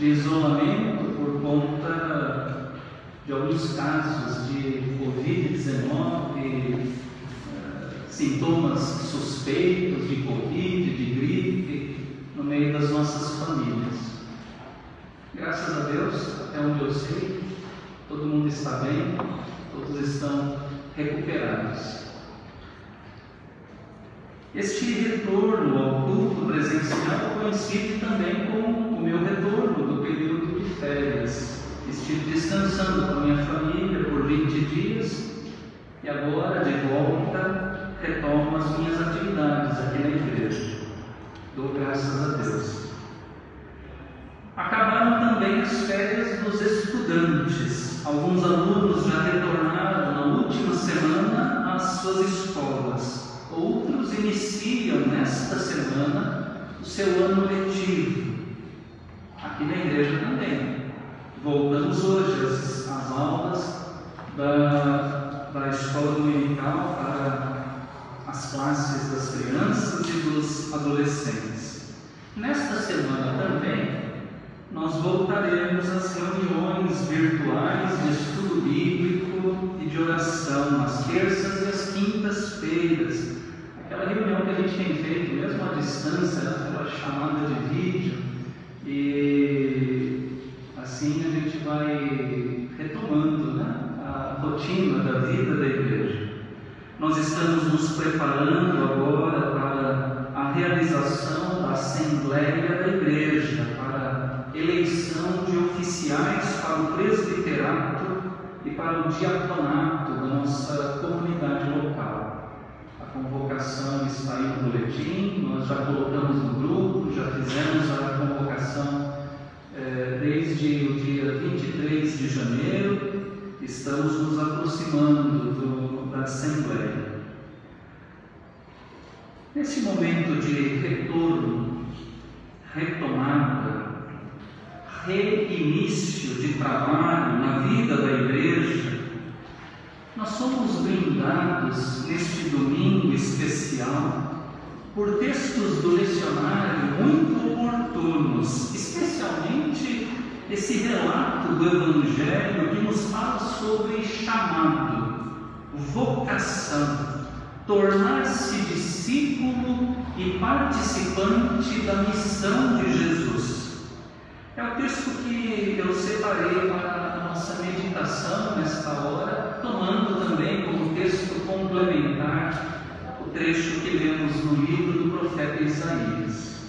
[0.00, 2.72] de isolamento por conta
[3.26, 12.88] de alguns casos de Covid-19, eh, sintomas suspeitos de Covid, de gripe, no meio das
[12.88, 14.22] nossas famílias.
[15.34, 17.42] Graças a Deus, até onde eu sei,
[18.08, 19.18] todo mundo está bem,
[19.70, 20.60] todos estão
[20.96, 22.06] recuperados.
[24.54, 31.64] Este retorno ao culto presencial coincide também com o meu retorno do período de férias.
[31.88, 35.30] Estive descansando com a minha família por 20 dias
[36.04, 40.80] e agora, de volta, retomo as minhas atividades aqui na igreja.
[41.56, 42.90] Dou graças a Deus.
[44.54, 48.04] Acabaram também as férias dos estudantes.
[48.04, 53.40] Alguns alunos já retornaram na última semana às suas escolas.
[53.50, 58.30] Outros iniciam nesta semana o seu ano letivo.
[59.42, 60.90] Aqui na igreja também.
[61.42, 63.74] Voltamos hoje às, às aulas
[64.36, 71.94] da, da escola dominical para as classes das crianças e dos adolescentes.
[72.36, 74.10] Nesta semana também
[74.72, 81.94] nós voltaremos às reuniões virtuais de estudo bíblico e de oração, nas terças e às
[81.94, 83.36] quintas-feiras,
[83.86, 88.29] aquela reunião que a gente tem feito, mesmo à distância, pela chamada de vídeo,
[88.92, 90.28] e
[90.76, 93.72] assim a gente vai retomando né,
[94.04, 96.30] a rotina da vida da igreja.
[96.98, 105.56] Nós estamos nos preparando agora para a realização da Assembleia da Igreja, para eleição de
[105.56, 108.06] oficiais para o presbiterato
[108.64, 112.58] e para o diaconato da nossa comunidade local.
[113.00, 118.39] A convocação está aí no boletim, nós já colocamos no grupo, já fizemos a convocação
[119.74, 127.20] eh, desde o dia 23 de janeiro, estamos nos aproximando do, da Assembleia.
[129.54, 131.86] Nesse momento de retorno,
[132.74, 134.04] retomada,
[135.06, 139.00] reinício de trabalho na vida da igreja,
[140.16, 144.29] nós somos brindados neste domingo especial
[145.00, 150.06] por textos do lecionário muito oportunos, especialmente
[150.50, 155.22] esse relato do Evangelho que nos fala sobre chamado,
[155.72, 157.24] vocação,
[157.66, 163.86] tornar-se discípulo e participante da missão de Jesus.
[164.54, 170.94] É o texto que eu separei para a nossa meditação nesta hora, tomando também como
[170.94, 172.79] texto complementar
[173.32, 176.60] trecho que lemos no livro do profeta Isaías.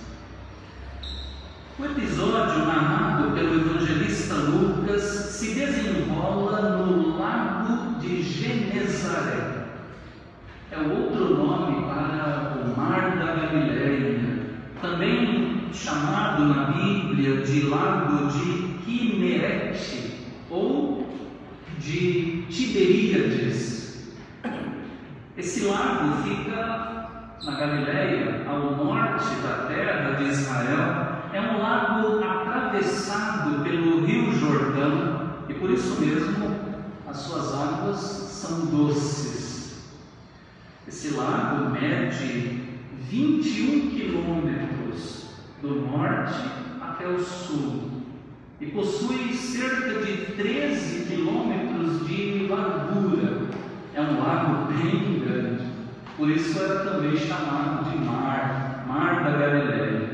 [1.79, 9.65] O episódio narrado pelo evangelista Lucas se desenrola no Lago de Genezaré.
[10.71, 14.19] É outro nome para o Mar da Galileia,
[14.81, 21.07] também chamado na Bíblia de Lago de Quimerete ou
[21.79, 23.70] de Tiberíades.
[25.61, 33.61] Esse lago fica na Galileia, ao norte da terra de Israel, é um lago atravessado
[33.61, 36.49] pelo Rio Jordão e por isso mesmo
[37.07, 39.91] as suas águas são doces.
[40.87, 42.63] Esse lago mede
[43.07, 45.27] 21 quilômetros
[45.61, 46.41] do norte
[46.81, 48.01] até o sul
[48.59, 53.60] e possui cerca de 13 quilômetros de largura.
[53.93, 55.65] É um lago bem grande,
[56.15, 60.11] por isso era também chamado de mar, Mar da Galileia.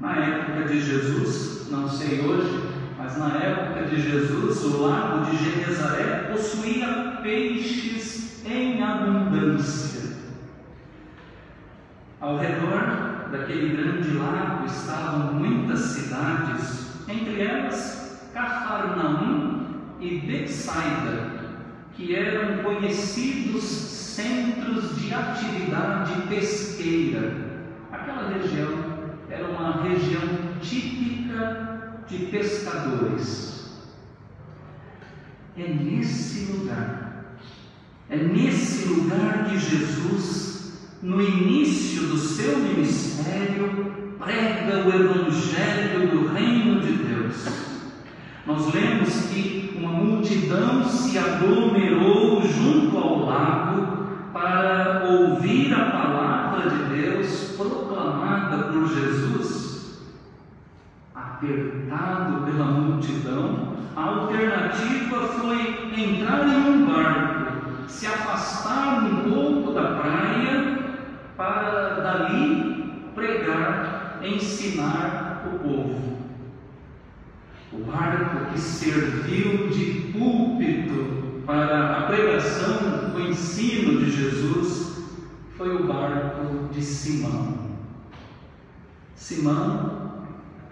[0.00, 2.64] Na época de Jesus, não sei hoje,
[2.96, 10.16] mas na época de Jesus, o lago de Genezaré possuía peixes em abundância.
[12.20, 19.66] Ao redor daquele grande lago estavam muitas cidades, entre elas Cafarnaum
[20.00, 21.33] e Betsaida,
[21.96, 27.64] que eram conhecidos centros de atividade pesqueira.
[27.90, 28.84] Aquela região
[29.30, 30.22] era uma região
[30.60, 33.54] típica de pescadores.
[35.56, 37.36] É nesse lugar,
[38.10, 46.80] é nesse lugar que Jesus, no início do seu ministério, prega o Evangelho do Reino
[46.80, 47.73] de Deus.
[48.46, 56.94] Nós lemos que uma multidão se aglomerou junto ao lago para ouvir a palavra de
[56.94, 60.02] Deus proclamada por Jesus.
[61.14, 69.84] Apertado pela multidão, a alternativa foi entrar em um barco, se afastar um pouco da
[69.94, 70.78] praia
[71.34, 76.13] para dali pregar, ensinar o povo.
[77.74, 84.98] O barco que serviu de púlpito para a pregação, o ensino de Jesus,
[85.56, 87.70] foi o barco de Simão.
[89.16, 90.24] Simão,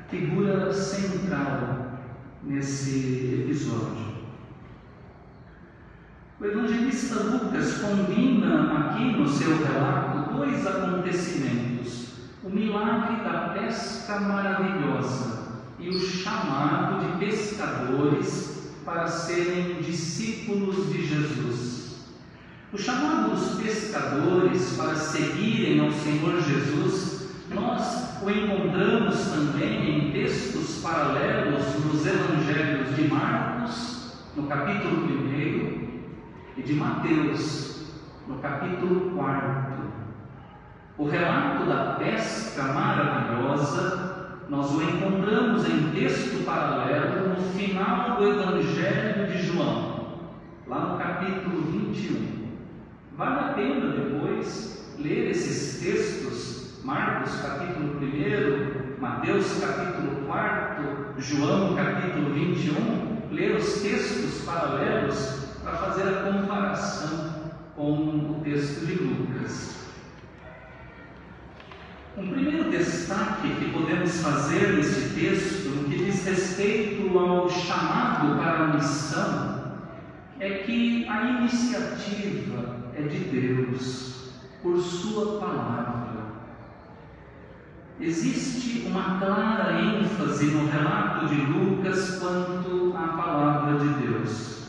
[0.08, 1.98] figura central
[2.44, 4.12] nesse episódio.
[6.40, 12.14] O evangelista Lucas combina aqui no seu relato dois acontecimentos:
[12.44, 15.31] o milagre da pesca maravilhosa
[15.82, 21.72] e o chamado de pescadores para serem discípulos de Jesus.
[22.72, 30.80] O chamado dos pescadores para seguirem ao Senhor Jesus, nós o encontramos também em textos
[30.80, 35.08] paralelos nos evangelhos de Marcos, no capítulo 1,
[36.56, 37.82] e de Mateus,
[38.28, 39.72] no capítulo 4.
[40.96, 44.11] O relato da pesca maravilhosa
[44.52, 50.18] nós o encontramos em texto paralelo no final do Evangelho de João,
[50.66, 52.48] lá no capítulo 21.
[53.16, 62.34] Vale a pena depois ler esses textos, Marcos capítulo 1, Mateus capítulo 4, João capítulo
[62.34, 67.30] 21, ler os textos paralelos para fazer a comparação
[67.74, 69.81] com o texto de Lucas.
[72.14, 78.64] Um primeiro destaque que podemos fazer nesse texto, no que diz respeito ao chamado para
[78.64, 79.72] a missão,
[80.38, 84.30] é que a iniciativa é de Deus,
[84.62, 86.12] por Sua palavra.
[87.98, 94.66] Existe uma clara ênfase no relato de Lucas quanto à palavra de Deus.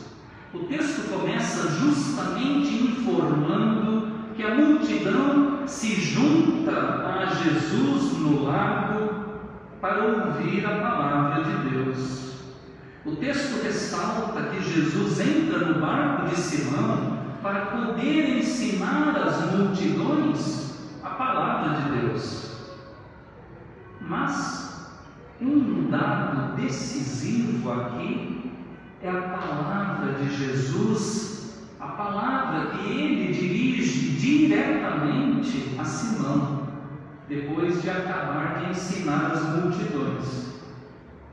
[0.54, 3.83] O texto começa justamente informando
[4.34, 9.24] que a multidão se junta a Jesus no lago
[9.80, 12.34] para ouvir a palavra de Deus.
[13.04, 20.80] O texto ressalta que Jesus entra no barco de Simão para poder ensinar às multidões
[21.02, 22.44] a palavra de Deus.
[24.00, 24.90] Mas
[25.40, 28.52] um dado decisivo aqui
[29.02, 31.43] é a palavra de Jesus,
[31.84, 36.66] a palavra que ele dirige diretamente a Simão,
[37.28, 40.54] depois de acabar de ensinar as multidões.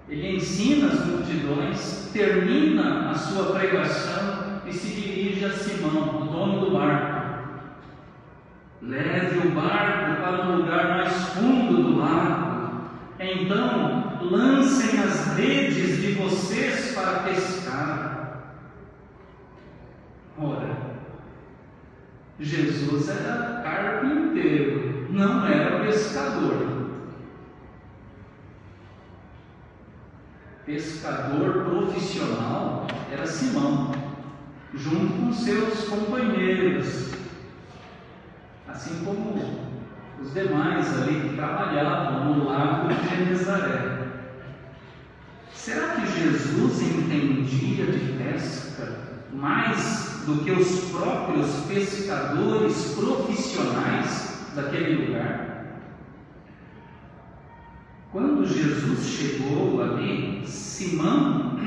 [0.10, 6.66] Ele ensina as multidões, termina a sua pregação e se dirige a Simão, o dono
[6.66, 7.22] do barco.
[8.82, 12.90] Leve o barco para um lugar mais fundo do lago.
[13.20, 18.11] Então, lancem as redes de vocês para pescar.
[20.44, 20.76] Ora,
[22.40, 26.90] Jesus era carpinteiro, não era pescador.
[30.66, 33.92] Pescador profissional era Simão,
[34.74, 37.12] junto com seus companheiros,
[38.68, 39.36] assim como
[40.20, 44.08] os demais ali que trabalhavam no lago de Genezaré.
[45.54, 55.66] Será que Jesus entendia de pesca mais do que os próprios pescadores profissionais daquele lugar?
[58.12, 61.58] Quando Jesus chegou ali, Simão,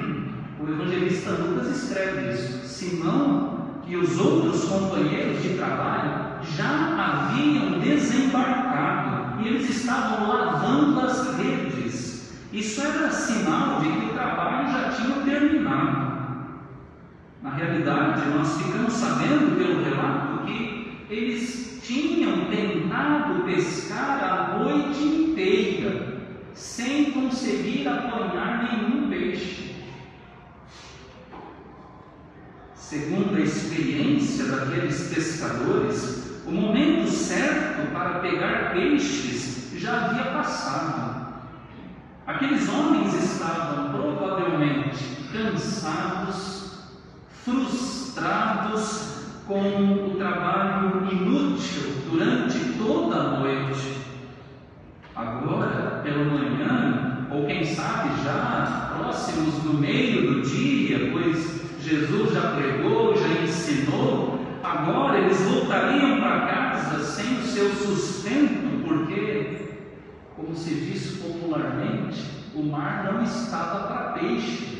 [0.60, 9.42] o evangelista Lucas escreve isso, Simão e os outros companheiros de trabalho já haviam desembarcado
[9.42, 12.14] e eles estavam lavando as redes
[12.54, 16.03] isso era sinal de que o trabalho já tinha terminado.
[17.44, 26.22] Na realidade, nós ficamos sabendo pelo relato que eles tinham tentado pescar a noite inteira,
[26.54, 29.74] sem conseguir apanhar nenhum peixe.
[32.74, 41.34] Segundo a experiência daqueles pescadores, o momento certo para pegar peixes já havia passado.
[42.26, 46.63] Aqueles homens estavam provavelmente cansados,
[47.44, 49.60] frustrados com
[50.06, 53.98] o trabalho inútil durante toda a noite.
[55.14, 62.52] Agora, pela manhã, ou quem sabe já próximos do meio do dia, pois Jesus já
[62.52, 69.68] pregou, já ensinou, agora eles voltariam para casa sem o seu sustento, porque,
[70.34, 72.24] como se diz popularmente,
[72.54, 74.73] o mar não estava para peixe.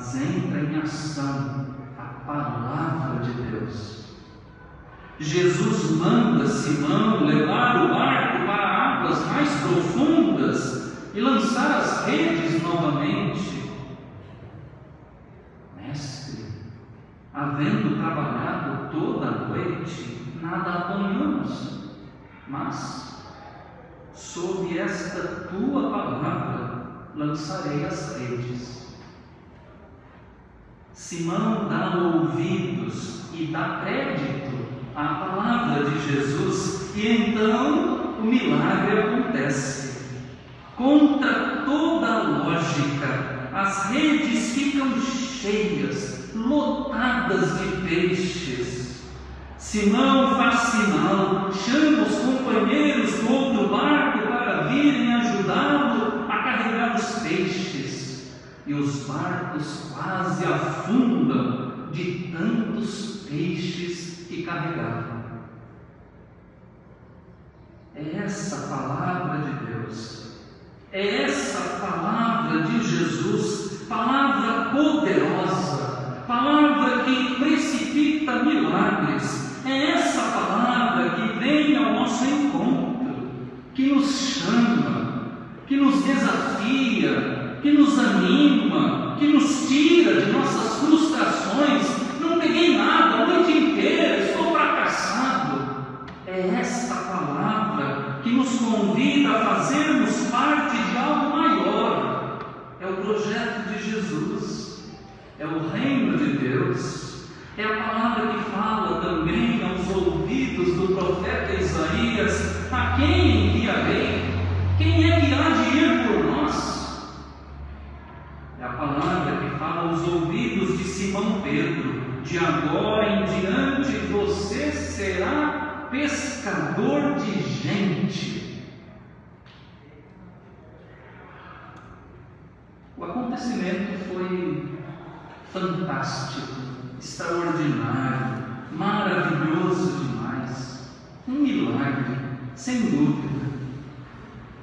[0.00, 1.66] Mas entra em ação
[1.98, 4.04] a palavra de Deus.
[5.18, 13.70] Jesus manda Simão levar o barco para águas mais profundas e lançar as redes novamente.
[15.76, 16.46] Mestre,
[17.34, 21.90] havendo trabalhado toda a noite, nada apanhamos,
[22.48, 23.22] mas
[24.14, 28.79] sob esta tua palavra lançarei as redes.
[30.92, 34.56] Simão dá ouvidos e dá crédito
[34.94, 39.90] à palavra de Jesus, e então o milagre acontece.
[40.76, 49.02] Contra toda a lógica, as redes ficam cheias, lotadas de peixes.
[49.58, 57.20] Simão faz sinal, chama os companheiros do outro barco para virem ajudá-lo a carregar os
[57.20, 57.79] peixes.
[58.70, 65.24] E os barcos quase afundam de tantos peixes que carregavam.
[67.96, 70.36] É essa palavra de Deus,
[70.92, 81.40] é essa palavra de Jesus, palavra poderosa, palavra que precipita milagres, é essa palavra que
[81.40, 83.30] vem ao nosso encontro,
[83.74, 85.24] que nos chama,
[85.66, 91.86] que nos desafia, que nos anima, que nos tira de nossas frustrações.
[92.20, 95.60] Não peguei nada a noite inteira, estou fracassado.
[96.26, 102.38] É esta palavra que nos convida a fazermos parte de algo maior.
[102.80, 104.84] É o projeto de Jesus,
[105.38, 107.10] é o reino de Deus.
[107.58, 114.30] É a palavra que fala também aos ouvidos do profeta Isaías: a quem enviarei?
[114.78, 116.80] Quem é que há de ir por nós?
[118.60, 124.70] É a palavra que fala aos ouvidos de Simão Pedro: de agora em diante você
[124.70, 128.66] será pescador de gente.
[132.98, 134.78] O acontecimento foi
[135.50, 136.52] fantástico,
[137.00, 140.90] extraordinário, maravilhoso demais.
[141.26, 142.16] Um milagre,
[142.54, 143.40] sem dúvida.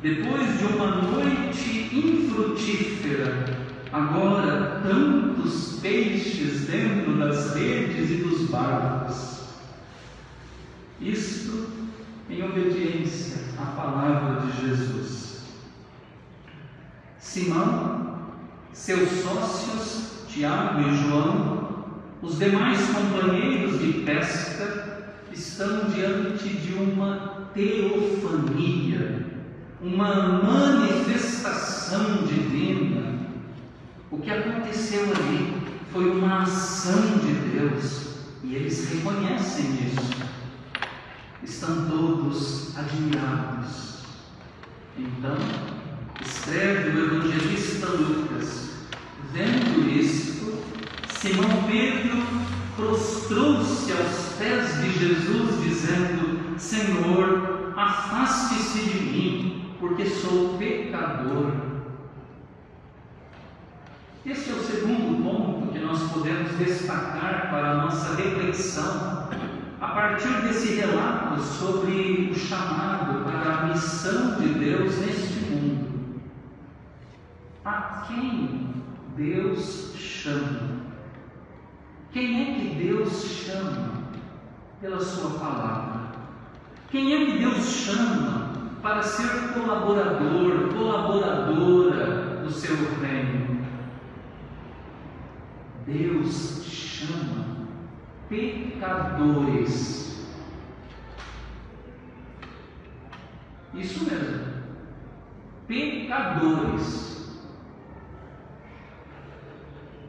[0.04, 3.57] Depois de uma noite infrutífera,
[3.92, 9.38] agora tantos peixes dentro das redes e dos barcos.
[11.00, 11.68] Isto
[12.30, 15.42] em obediência à palavra de Jesus.
[17.20, 18.32] Simão,
[18.74, 21.58] seus sócios, Tiago e João,
[22.22, 29.26] os demais companheiros de pesca, estão diante de uma teofania,
[29.82, 32.97] uma manifestação divina.
[34.10, 35.62] O que aconteceu ali
[35.92, 38.08] foi uma ação de Deus
[38.42, 40.16] e eles reconhecem isso.
[41.44, 43.98] Estão todos admirados.
[44.98, 45.36] Então,
[46.26, 48.72] escreve o evangelista Lucas,
[49.34, 50.58] vendo isto,
[51.10, 52.24] Simão Pedro
[52.78, 61.67] prostrou-se aos pés de Jesus, dizendo: Senhor, afaste-se de mim, porque sou pecador.
[64.30, 69.30] Este é o segundo ponto que nós podemos destacar para a nossa reflexão
[69.80, 76.20] a partir desse relato sobre o chamado para a missão de Deus neste mundo.
[77.64, 78.84] A quem
[79.16, 80.82] Deus chama?
[82.12, 84.10] Quem é que Deus chama
[84.82, 86.12] pela Sua palavra?
[86.92, 93.47] Quem é que Deus chama para ser colaborador, colaboradora do seu reino?
[95.88, 97.66] Deus chama
[98.28, 100.28] pecadores.
[103.74, 104.48] Isso mesmo,
[105.66, 107.08] pecadores.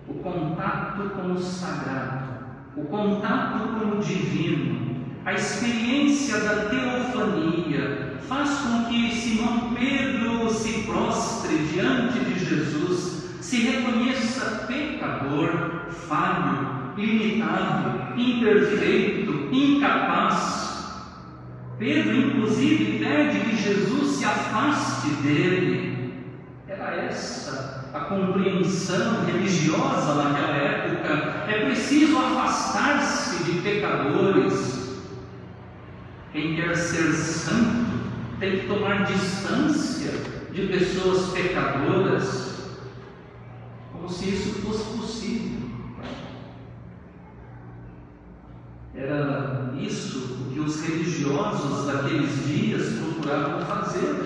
[0.08, 2.44] O contato com o sagrado,
[2.76, 10.82] o contato com o divino, a experiência da teofania faz com que Simão Pedro se
[10.82, 20.84] prostre diante de Jesus, se reconheça pecador, falho, limitado, imperfeito, incapaz.
[21.78, 26.12] Pedro, inclusive, pede que Jesus se afaste dele.
[26.68, 35.00] Era essa a compreensão religiosa naquela época, é preciso afastar-se de pecadores.
[36.32, 37.98] Quem quer ser santo
[38.38, 40.12] tem que tomar distância
[40.52, 42.57] de pessoas pecadoras,
[44.08, 45.68] como se isso fosse possível.
[48.94, 54.24] Era isso que os religiosos daqueles dias procuravam fazer.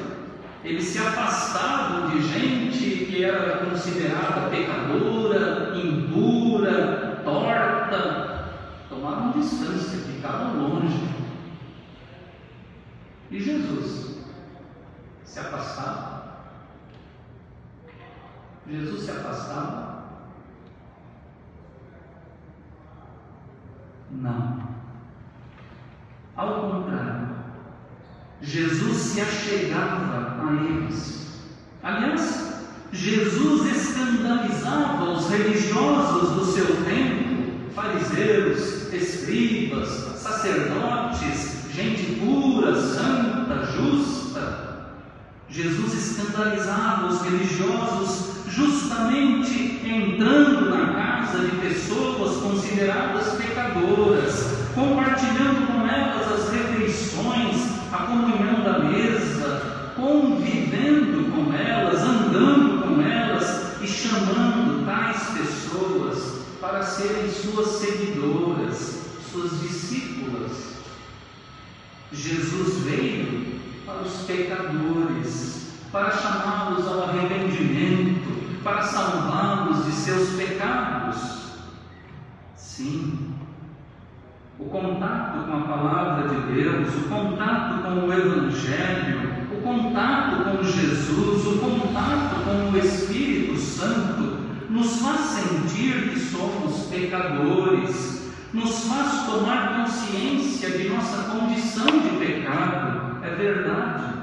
[0.62, 8.55] Eles se afastavam de gente que era considerada pecadora, impura, torta,
[8.89, 11.09] tomavam distância, ficavam longe.
[13.33, 14.19] E Jesus
[15.25, 16.12] se afastava.
[18.73, 20.05] Jesus se afastava?
[24.11, 24.62] Não.
[26.35, 27.29] Ao contrário,
[28.41, 31.43] Jesus se achegava a eles.
[31.83, 44.93] Aliás, Jesus escandalizava os religiosos do seu tempo, fariseus, escribas, sacerdotes, gente pura, santa, justa.
[45.50, 56.33] Jesus escandalizava os religiosos justamente entrando na casa de pessoas consideradas pecadoras, compartilhando com elas
[56.33, 57.57] as refeições,
[57.91, 66.83] a comunhão da mesa, convivendo com elas, andando com elas e chamando tais pessoas para
[66.83, 70.73] serem suas seguidoras, suas discípulas.
[72.13, 81.42] Jesus veio para os pecadores, para chamá-los ao arrependimento, para salvá-los de seus pecados.
[82.57, 83.35] Sim,
[84.59, 90.62] o contato com a palavra de Deus, o contato com o Evangelho, o contato com
[90.62, 94.38] Jesus, o contato com o Espírito Santo,
[94.70, 103.18] nos faz sentir que somos pecadores, nos faz tomar consciência de nossa condição de pecado.
[103.22, 104.22] É verdade.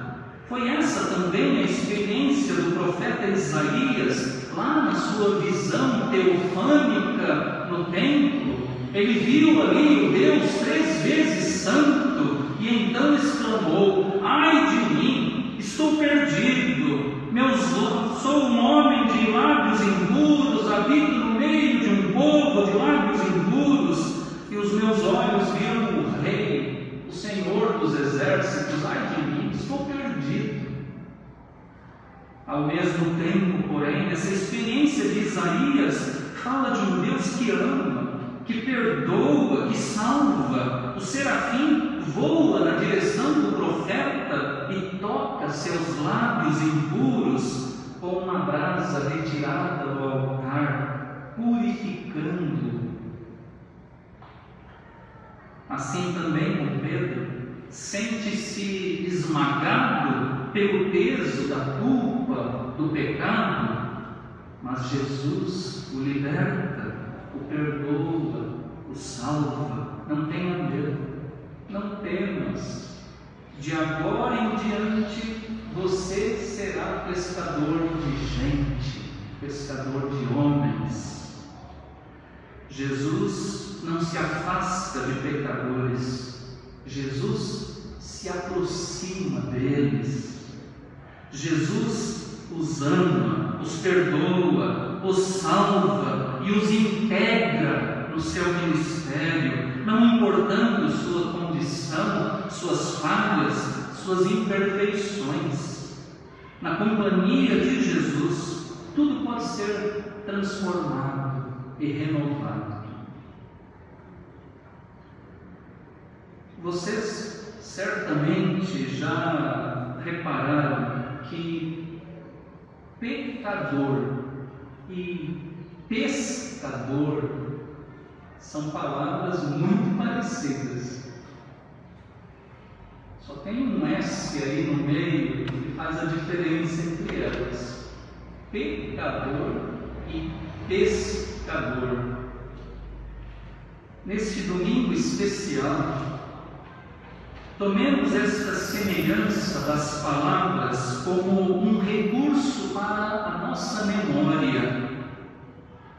[0.49, 8.69] Foi essa também a experiência do profeta Isaías, lá na sua visão teofânica no templo
[8.93, 15.95] ele viu ali o Deus três vezes santo e então exclamou: Ai de mim, estou
[15.97, 17.19] perdido.
[17.31, 17.59] Meus,
[18.21, 24.15] sou um homem de lábios impuros, habito no meio de um povo de lábios impuros,
[24.49, 28.83] e os meus olhos viram o Rei, o Senhor dos exércitos.
[28.87, 29.98] Ai de mim, estou perdido.
[32.49, 38.09] Ao mesmo tempo, porém, essa experiência de Isaías fala de um Deus que ama
[38.49, 40.95] que perdoa, que salva.
[40.97, 49.07] O serafim voa na direção do profeta e toca seus lábios impuros com uma brasa
[49.07, 52.79] retirada do altar, purificando.
[55.69, 57.27] Assim também com Pedro,
[57.69, 62.18] sente-se esmagado pelo peso da culpa,
[62.77, 64.15] do pecado,
[64.61, 66.79] mas Jesus o liberta
[67.35, 70.03] o perdoa, o salva.
[70.07, 70.97] Não tenha medo,
[71.69, 72.89] não temas.
[73.59, 81.45] De agora em diante você será pescador de gente, pescador de homens.
[82.69, 90.39] Jesus não se afasta de pecadores, Jesus se aproxima deles.
[91.31, 92.18] Jesus
[92.57, 101.31] os ama, os perdoa, os salva e os integra no seu ministério, não importando sua
[101.33, 103.55] condição, suas falhas,
[103.95, 105.97] suas imperfeições.
[106.61, 112.79] Na companhia de Jesus, tudo pode ser transformado e renovado.
[116.61, 121.78] Vocês certamente já repararam que
[122.99, 124.23] pecador
[124.89, 125.39] e
[125.87, 127.59] pescador
[128.39, 131.09] são palavras muito parecidas.
[133.21, 137.89] Só tem um S aí no meio que faz a diferença entre elas.
[138.51, 139.73] Pecador
[140.07, 140.31] e
[140.67, 142.17] pescador.
[144.05, 146.08] Neste domingo especial,
[147.59, 154.89] Tomemos esta semelhança das palavras como um recurso para a nossa memória,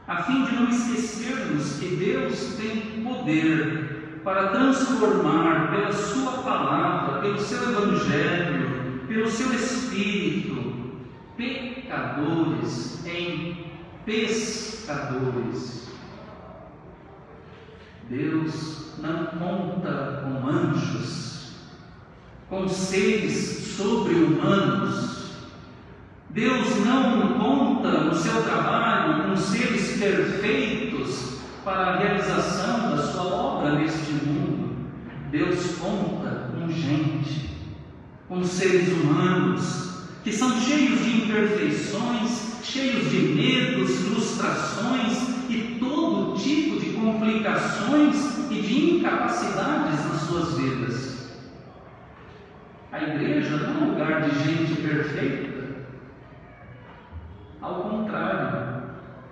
[0.08, 7.38] a fim de não esquecermos que Deus tem poder para transformar pela Sua palavra, pelo
[7.38, 10.94] seu Evangelho, pelo seu Espírito,
[11.36, 13.66] pecadores em
[14.06, 15.90] pescadores.
[18.08, 21.29] Deus não conta com anjos,
[22.50, 25.30] com seres sobre-humanos.
[26.30, 33.74] Deus não conta no seu trabalho com seres perfeitos para a realização da sua obra
[33.78, 34.74] neste mundo.
[35.30, 37.50] Deus conta com gente,
[38.28, 39.90] com seres humanos
[40.24, 48.54] que são cheios de imperfeições, cheios de medos, frustrações e todo tipo de complicações e
[48.54, 49.29] de incapacidades
[53.00, 55.86] A igreja não é lugar de gente perfeita.
[57.62, 58.82] Ao contrário,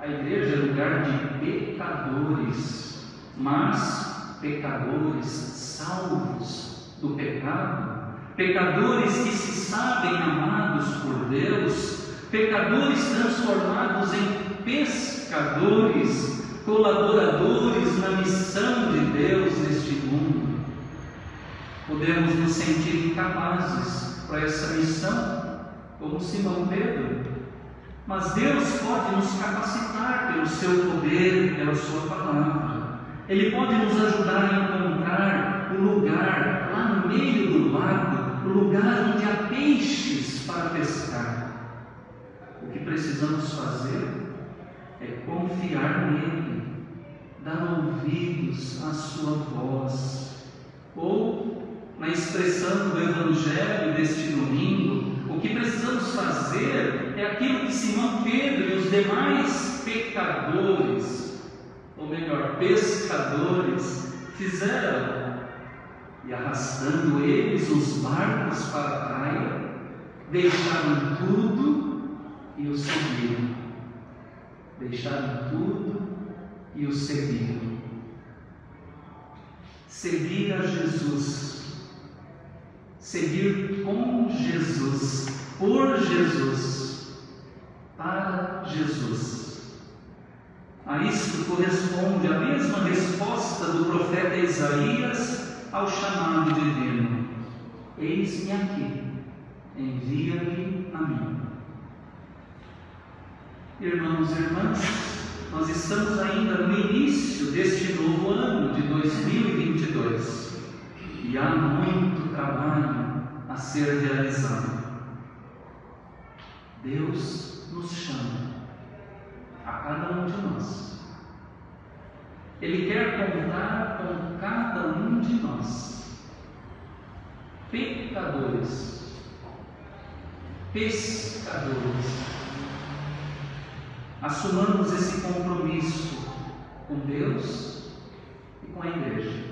[0.01, 3.05] a igreja é lugar de pecadores,
[3.37, 14.63] mas pecadores salvos do pecado, pecadores que se sabem amados por Deus, pecadores transformados em
[14.65, 20.48] pescadores, colaboradores na missão de Deus neste mundo.
[21.88, 25.61] Podemos nos sentir incapazes para essa missão,
[25.98, 27.24] como Simão Pedro,
[28.07, 32.98] mas Deus pode nos capacitar pelo seu poder, pela sua palavra.
[33.27, 39.14] Ele pode nos ajudar a encontrar o lugar lá no meio do lago, o lugar
[39.14, 41.48] onde há peixes para pescar.
[42.62, 44.09] O que precisamos fazer
[45.01, 46.64] é confiar nele,
[47.42, 50.44] dar ouvidos à sua voz.
[50.94, 51.48] Ou,
[51.99, 58.71] na expressão do Evangelho deste domingo, o que precisamos fazer é aquilo que Simão Pedro
[58.71, 61.43] e os demais pecadores,
[61.97, 65.19] ou melhor, pescadores, fizeram.
[66.25, 69.71] E arrastando eles os barcos para a praia,
[70.31, 72.19] deixaram tudo
[72.57, 73.57] e o seguiram.
[74.79, 76.03] Deixaram tudo
[76.77, 77.79] e o seguiram.
[79.89, 81.58] Seguir a Jesus
[83.09, 87.07] seguir com Jesus, por Jesus,
[87.97, 89.79] para Jesus.
[90.85, 97.29] A isto corresponde a mesma resposta do profeta Isaías ao chamado divino:
[97.97, 99.03] Eis-me aqui,
[99.79, 101.40] envia-me a mim.
[103.81, 104.79] Irmãos e irmãs,
[105.51, 110.49] nós estamos ainda no início deste novo ano de 2022
[111.25, 114.79] e há muito trabalho a ser realizado.
[116.85, 118.55] Deus nos chama
[119.66, 121.01] a cada um de nós.
[122.62, 126.27] Ele quer contar com cada um de nós,
[127.72, 129.14] pecadores,
[130.72, 132.29] pescadores.
[134.22, 136.18] Assumamos esse compromisso
[136.87, 137.92] com Deus
[138.62, 139.48] e com a igreja.